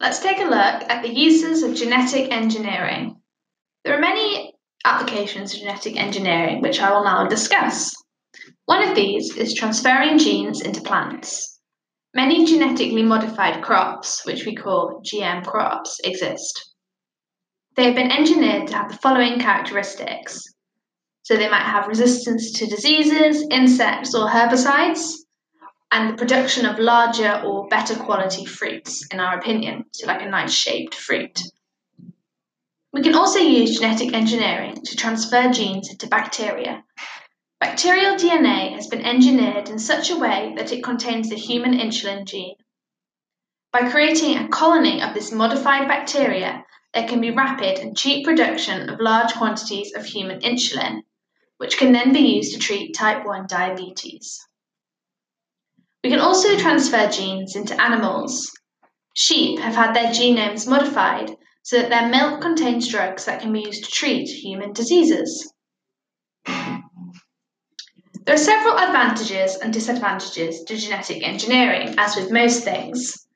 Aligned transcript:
let's 0.00 0.18
take 0.18 0.38
a 0.38 0.44
look 0.44 0.90
at 0.90 1.02
the 1.02 1.14
uses 1.14 1.62
of 1.62 1.74
genetic 1.74 2.30
engineering. 2.30 3.20
There 3.84 3.96
are 3.96 4.00
many 4.00 4.52
applications 4.84 5.52
of 5.52 5.60
genetic 5.60 5.96
engineering 5.96 6.60
which 6.60 6.80
I 6.80 6.92
will 6.92 7.04
now 7.04 7.26
discuss. 7.26 7.94
One 8.66 8.86
of 8.86 8.94
these 8.94 9.36
is 9.36 9.54
transferring 9.54 10.18
genes 10.18 10.60
into 10.60 10.80
plants. 10.80 11.60
Many 12.14 12.46
genetically 12.46 13.02
modified 13.02 13.62
crops, 13.62 14.24
which 14.24 14.46
we 14.46 14.54
call 14.54 15.02
GM 15.04 15.44
crops, 15.44 16.00
exist. 16.04 16.74
They 17.76 17.84
have 17.84 17.94
been 17.94 18.10
engineered 18.10 18.68
to 18.68 18.74
have 18.74 18.90
the 18.90 18.98
following 18.98 19.38
characteristics. 19.38 20.42
So 21.24 21.36
they 21.36 21.48
might 21.48 21.62
have 21.62 21.88
resistance 21.88 22.52
to 22.52 22.66
diseases, 22.66 23.46
insects, 23.50 24.14
or 24.14 24.28
herbicides, 24.28 25.12
and 25.90 26.10
the 26.10 26.16
production 26.16 26.66
of 26.66 26.78
larger 26.78 27.42
or 27.44 27.68
better 27.68 27.94
quality 27.94 28.44
fruits, 28.44 29.06
in 29.12 29.20
our 29.20 29.38
opinion, 29.38 29.84
so 29.92 30.06
like 30.06 30.22
a 30.22 30.28
nice 30.28 30.52
shaped 30.52 30.94
fruit. 30.94 31.40
We 32.92 33.02
can 33.02 33.14
also 33.14 33.38
use 33.38 33.78
genetic 33.78 34.14
engineering 34.14 34.80
to 34.84 34.96
transfer 34.96 35.50
genes 35.50 35.90
into 35.90 36.06
bacteria. 36.06 36.82
Bacterial 37.60 38.16
DNA 38.16 38.74
has 38.74 38.86
been 38.86 39.04
engineered 39.04 39.68
in 39.68 39.78
such 39.78 40.10
a 40.10 40.16
way 40.16 40.54
that 40.56 40.72
it 40.72 40.82
contains 40.82 41.28
the 41.28 41.36
human 41.36 41.72
insulin 41.72 42.26
gene. 42.26 42.56
By 43.72 43.90
creating 43.90 44.36
a 44.36 44.48
colony 44.48 45.02
of 45.02 45.14
this 45.14 45.32
modified 45.32 45.88
bacteria, 45.88 46.64
there 46.94 47.06
can 47.06 47.20
be 47.20 47.30
rapid 47.30 47.78
and 47.78 47.96
cheap 47.96 48.24
production 48.24 48.88
of 48.88 49.00
large 49.00 49.34
quantities 49.34 49.94
of 49.94 50.06
human 50.06 50.40
insulin, 50.40 51.02
which 51.58 51.76
can 51.76 51.92
then 51.92 52.12
be 52.12 52.20
used 52.20 52.54
to 52.54 52.58
treat 52.58 52.94
type 52.94 53.26
1 53.26 53.46
diabetes. 53.46 54.46
We 56.06 56.12
can 56.12 56.20
also 56.20 56.56
transfer 56.56 57.10
genes 57.10 57.56
into 57.56 57.82
animals. 57.82 58.48
Sheep 59.14 59.58
have 59.58 59.74
had 59.74 59.92
their 59.92 60.12
genomes 60.12 60.68
modified 60.68 61.36
so 61.64 61.80
that 61.80 61.90
their 61.90 62.08
milk 62.08 62.40
contains 62.40 62.86
drugs 62.86 63.24
that 63.24 63.40
can 63.40 63.52
be 63.52 63.62
used 63.62 63.82
to 63.82 63.90
treat 63.90 64.28
human 64.28 64.72
diseases. 64.72 65.52
There 66.46 68.36
are 68.36 68.36
several 68.36 68.78
advantages 68.78 69.56
and 69.56 69.72
disadvantages 69.72 70.62
to 70.68 70.76
genetic 70.76 71.26
engineering, 71.26 71.96
as 71.98 72.14
with 72.14 72.30
most 72.30 72.62
things. 72.62 73.26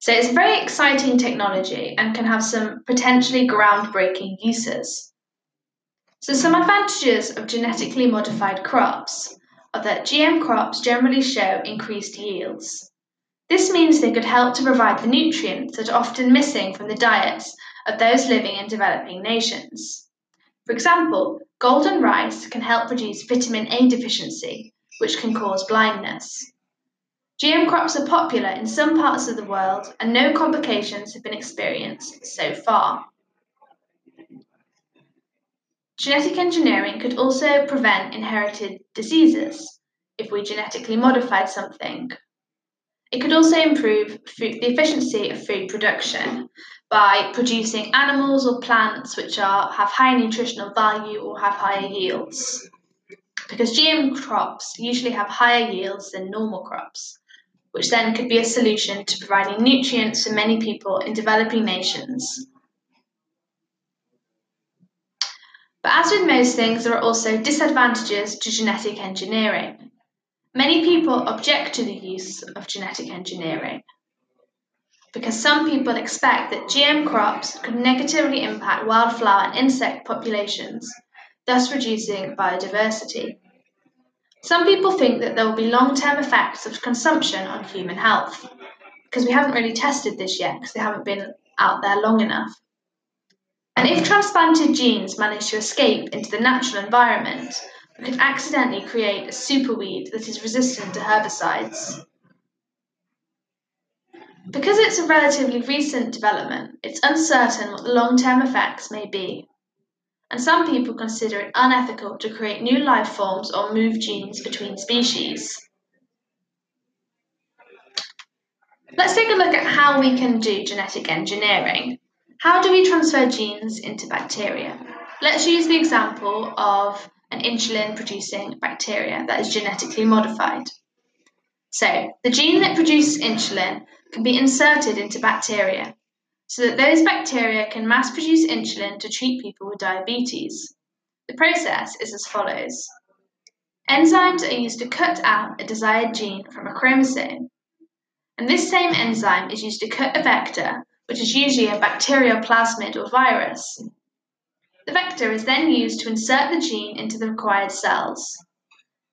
So 0.00 0.12
it's 0.12 0.28
a 0.28 0.34
very 0.34 0.60
exciting 0.60 1.16
technology 1.16 1.96
and 1.96 2.14
can 2.14 2.26
have 2.26 2.44
some 2.44 2.84
potentially 2.86 3.48
groundbreaking 3.48 4.36
uses. 4.42 5.10
So, 6.20 6.34
some 6.34 6.54
advantages 6.54 7.30
of 7.30 7.46
genetically 7.46 8.08
modified 8.08 8.62
crops 8.62 9.39
are 9.74 9.82
that 9.82 10.06
GM 10.06 10.44
crops 10.44 10.80
generally 10.80 11.22
show 11.22 11.60
increased 11.64 12.18
yields. 12.18 12.90
This 13.48 13.70
means 13.72 14.00
they 14.00 14.12
could 14.12 14.24
help 14.24 14.54
to 14.54 14.62
provide 14.62 15.00
the 15.00 15.08
nutrients 15.08 15.76
that 15.76 15.88
are 15.88 15.98
often 15.98 16.32
missing 16.32 16.74
from 16.74 16.88
the 16.88 16.94
diets 16.94 17.54
of 17.86 17.98
those 17.98 18.28
living 18.28 18.56
in 18.56 18.68
developing 18.68 19.22
nations. 19.22 20.08
For 20.66 20.72
example, 20.72 21.40
golden 21.58 22.00
rice 22.00 22.46
can 22.46 22.60
help 22.62 22.90
reduce 22.90 23.24
vitamin 23.24 23.66
A 23.72 23.88
deficiency, 23.88 24.72
which 24.98 25.18
can 25.18 25.34
cause 25.34 25.64
blindness. 25.64 26.52
GM 27.42 27.68
crops 27.68 27.96
are 27.96 28.06
popular 28.06 28.50
in 28.50 28.66
some 28.66 28.96
parts 28.96 29.26
of 29.26 29.36
the 29.36 29.44
world 29.44 29.94
and 29.98 30.12
no 30.12 30.32
complications 30.32 31.14
have 31.14 31.22
been 31.22 31.32
experienced 31.32 32.24
so 32.24 32.54
far. 32.54 33.06
Genetic 36.00 36.38
engineering 36.38 36.98
could 36.98 37.18
also 37.18 37.66
prevent 37.66 38.14
inherited 38.14 38.80
diseases 38.94 39.80
if 40.16 40.32
we 40.32 40.40
genetically 40.40 40.96
modified 40.96 41.50
something. 41.50 42.10
It 43.12 43.20
could 43.20 43.34
also 43.34 43.60
improve 43.60 44.18
food, 44.26 44.62
the 44.62 44.72
efficiency 44.72 45.28
of 45.28 45.44
food 45.46 45.68
production 45.68 46.48
by 46.88 47.30
producing 47.34 47.94
animals 47.94 48.46
or 48.46 48.60
plants 48.60 49.14
which 49.14 49.38
are, 49.38 49.70
have 49.70 49.90
high 49.90 50.16
nutritional 50.16 50.72
value 50.72 51.20
or 51.20 51.38
have 51.38 51.52
higher 51.52 51.88
yields. 51.88 52.66
Because 53.50 53.78
GM 53.78 54.16
crops 54.22 54.78
usually 54.78 55.12
have 55.12 55.28
higher 55.28 55.70
yields 55.70 56.12
than 56.12 56.30
normal 56.30 56.60
crops, 56.62 57.18
which 57.72 57.90
then 57.90 58.14
could 58.14 58.30
be 58.30 58.38
a 58.38 58.44
solution 58.46 59.04
to 59.04 59.26
providing 59.26 59.62
nutrients 59.62 60.26
for 60.26 60.32
many 60.32 60.58
people 60.60 60.96
in 60.96 61.12
developing 61.12 61.66
nations. 61.66 62.46
As 66.00 66.10
with 66.12 66.26
most 66.26 66.56
things, 66.56 66.84
there 66.84 66.94
are 66.94 67.02
also 67.02 67.36
disadvantages 67.36 68.38
to 68.38 68.50
genetic 68.50 68.98
engineering. 68.98 69.90
Many 70.54 70.80
people 70.82 71.28
object 71.28 71.74
to 71.74 71.84
the 71.84 71.92
use 71.92 72.42
of 72.42 72.66
genetic 72.66 73.10
engineering 73.10 73.82
because 75.12 75.38
some 75.38 75.68
people 75.68 75.96
expect 75.96 76.52
that 76.52 76.68
GM 76.68 77.06
crops 77.06 77.58
could 77.58 77.74
negatively 77.74 78.42
impact 78.42 78.86
wildflower 78.86 79.48
and 79.48 79.58
insect 79.58 80.06
populations, 80.06 80.90
thus 81.46 81.70
reducing 81.70 82.34
biodiversity. 82.34 83.36
Some 84.42 84.64
people 84.64 84.92
think 84.92 85.20
that 85.20 85.36
there 85.36 85.44
will 85.44 85.56
be 85.56 85.70
long 85.70 85.94
term 85.94 86.18
effects 86.18 86.64
of 86.64 86.80
consumption 86.80 87.46
on 87.46 87.64
human 87.64 87.96
health, 87.96 88.48
because 89.04 89.26
we 89.26 89.32
haven't 89.32 89.52
really 89.52 89.74
tested 89.74 90.16
this 90.16 90.40
yet, 90.40 90.54
because 90.54 90.72
they 90.72 90.80
haven't 90.80 91.04
been 91.04 91.34
out 91.58 91.82
there 91.82 92.00
long 92.00 92.20
enough. 92.20 92.52
And 93.80 93.88
if 93.88 94.06
transplanted 94.06 94.76
genes 94.76 95.18
manage 95.18 95.48
to 95.48 95.56
escape 95.56 96.10
into 96.10 96.30
the 96.30 96.38
natural 96.38 96.84
environment, 96.84 97.54
we 97.98 98.04
could 98.04 98.20
accidentally 98.20 98.86
create 98.86 99.26
a 99.26 99.32
superweed 99.32 100.10
that 100.12 100.28
is 100.28 100.42
resistant 100.42 100.92
to 100.92 101.00
herbicides. 101.00 102.04
Because 104.50 104.76
it's 104.76 104.98
a 104.98 105.06
relatively 105.06 105.62
recent 105.62 106.12
development, 106.12 106.78
it's 106.82 107.00
uncertain 107.02 107.72
what 107.72 107.84
the 107.84 107.94
long 107.94 108.18
term 108.18 108.42
effects 108.42 108.90
may 108.90 109.06
be. 109.06 109.48
And 110.30 110.42
some 110.42 110.70
people 110.70 110.92
consider 110.92 111.40
it 111.40 111.52
unethical 111.54 112.18
to 112.18 112.34
create 112.34 112.60
new 112.60 112.80
life 112.80 113.08
forms 113.08 113.50
or 113.50 113.72
move 113.72 113.98
genes 113.98 114.42
between 114.42 114.76
species. 114.76 115.56
Let's 118.98 119.14
take 119.14 119.30
a 119.30 119.38
look 119.38 119.54
at 119.54 119.66
how 119.66 120.00
we 120.00 120.18
can 120.18 120.38
do 120.38 120.64
genetic 120.64 121.10
engineering. 121.10 121.99
How 122.40 122.62
do 122.62 122.72
we 122.72 122.88
transfer 122.88 123.28
genes 123.28 123.78
into 123.78 124.06
bacteria? 124.06 124.80
Let's 125.20 125.46
use 125.46 125.68
the 125.68 125.76
example 125.76 126.50
of 126.56 127.10
an 127.30 127.42
insulin 127.42 127.96
producing 127.96 128.58
bacteria 128.58 129.26
that 129.28 129.40
is 129.40 129.52
genetically 129.52 130.06
modified. 130.06 130.66
So, 131.68 132.10
the 132.24 132.30
gene 132.30 132.62
that 132.62 132.76
produces 132.76 133.22
insulin 133.22 133.82
can 134.12 134.22
be 134.22 134.38
inserted 134.38 134.96
into 134.96 135.18
bacteria 135.18 135.94
so 136.46 136.62
that 136.66 136.78
those 136.78 137.02
bacteria 137.02 137.70
can 137.70 137.86
mass 137.86 138.10
produce 138.10 138.46
insulin 138.46 138.98
to 139.00 139.10
treat 139.10 139.42
people 139.42 139.68
with 139.68 139.78
diabetes. 139.78 140.74
The 141.28 141.34
process 141.34 141.94
is 142.00 142.14
as 142.14 142.26
follows 142.26 142.88
Enzymes 143.90 144.48
are 144.48 144.58
used 144.58 144.78
to 144.78 144.88
cut 144.88 145.20
out 145.24 145.60
a 145.60 145.66
desired 145.66 146.14
gene 146.14 146.44
from 146.50 146.66
a 146.66 146.72
chromosome, 146.72 147.50
and 148.38 148.48
this 148.48 148.70
same 148.70 148.94
enzyme 148.94 149.50
is 149.50 149.62
used 149.62 149.80
to 149.80 149.88
cut 149.90 150.16
a 150.16 150.22
vector, 150.22 150.86
which 151.10 151.20
is 151.20 151.34
usually 151.34 151.66
a 151.66 151.80
bacterial 151.80 152.38
plasmid 152.38 152.94
or 152.94 153.10
virus. 153.10 153.82
The 154.86 154.92
vector 154.92 155.32
is 155.32 155.44
then 155.44 155.68
used 155.68 155.98
to 156.00 156.08
insert 156.08 156.52
the 156.52 156.60
gene 156.60 156.96
into 156.96 157.18
the 157.18 157.32
required 157.32 157.72
cells. 157.72 158.24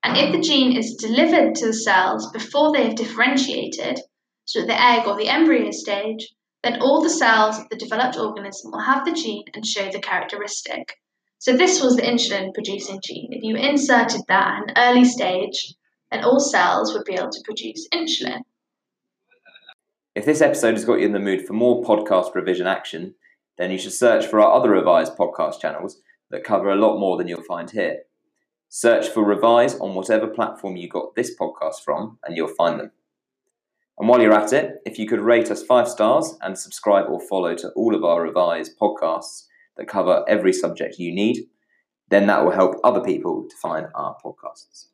And 0.03 0.15
if 0.15 0.31
the 0.31 0.39
gene 0.39 0.77
is 0.77 0.93
delivered 0.93 1.55
to 1.55 1.65
the 1.65 1.73
cells 1.73 2.31
before 2.31 2.71
they 2.71 2.83
have 2.83 2.95
differentiated, 2.95 3.99
so 4.45 4.61
at 4.61 4.67
the 4.67 4.79
egg 4.79 5.07
or 5.07 5.17
the 5.17 5.27
embryo 5.27 5.71
stage, 5.71 6.35
then 6.61 6.79
all 6.81 7.01
the 7.01 7.09
cells 7.09 7.57
of 7.57 7.67
the 7.69 7.75
developed 7.75 8.15
organism 8.15 8.71
will 8.71 8.81
have 8.81 9.03
the 9.03 9.11
gene 9.11 9.45
and 9.55 9.65
show 9.65 9.89
the 9.89 9.99
characteristic. 9.99 10.93
So 11.39 11.57
this 11.57 11.81
was 11.81 11.95
the 11.95 12.03
insulin 12.03 12.53
producing 12.53 13.01
gene. 13.03 13.29
If 13.31 13.41
you 13.41 13.55
inserted 13.55 14.21
that 14.27 14.61
at 14.61 14.69
an 14.69 14.73
early 14.77 15.05
stage, 15.05 15.73
then 16.11 16.23
all 16.23 16.39
cells 16.39 16.93
would 16.93 17.05
be 17.05 17.15
able 17.15 17.31
to 17.31 17.41
produce 17.43 17.87
insulin. 17.91 18.41
If 20.17 20.25
this 20.25 20.41
episode 20.41 20.73
has 20.73 20.83
got 20.83 20.99
you 20.99 21.05
in 21.05 21.11
the 21.11 21.19
mood 21.19 21.45
for 21.45 21.53
more 21.53 21.83
podcast 21.83 22.33
revision 22.33 22.65
action, 22.65 23.13
then 23.59 23.69
you 23.69 23.77
should 23.77 23.93
search 23.93 24.25
for 24.25 24.39
our 24.39 24.51
other 24.51 24.71
Revise 24.71 25.11
podcast 25.11 25.61
channels 25.61 26.01
that 26.31 26.43
cover 26.43 26.71
a 26.71 26.75
lot 26.75 26.97
more 26.97 27.17
than 27.17 27.27
you'll 27.27 27.43
find 27.43 27.69
here. 27.69 27.99
Search 28.67 29.09
for 29.09 29.23
Revise 29.23 29.79
on 29.79 29.93
whatever 29.93 30.25
platform 30.25 30.75
you 30.75 30.89
got 30.89 31.13
this 31.13 31.35
podcast 31.39 31.83
from, 31.85 32.17
and 32.25 32.35
you'll 32.35 32.47
find 32.47 32.79
them. 32.79 32.91
And 33.99 34.09
while 34.09 34.19
you're 34.19 34.33
at 34.33 34.53
it, 34.53 34.77
if 34.87 34.97
you 34.97 35.07
could 35.07 35.19
rate 35.19 35.51
us 35.51 35.61
five 35.61 35.87
stars 35.87 36.35
and 36.41 36.57
subscribe 36.57 37.05
or 37.07 37.21
follow 37.21 37.53
to 37.53 37.69
all 37.75 37.93
of 37.93 38.03
our 38.03 38.23
Revise 38.23 38.71
podcasts 38.75 39.43
that 39.75 39.87
cover 39.87 40.25
every 40.27 40.51
subject 40.51 40.97
you 40.97 41.13
need, 41.13 41.45
then 42.09 42.25
that 42.25 42.43
will 42.43 42.53
help 42.53 42.73
other 42.83 43.01
people 43.01 43.45
to 43.47 43.55
find 43.61 43.85
our 43.93 44.17
podcasts. 44.25 44.85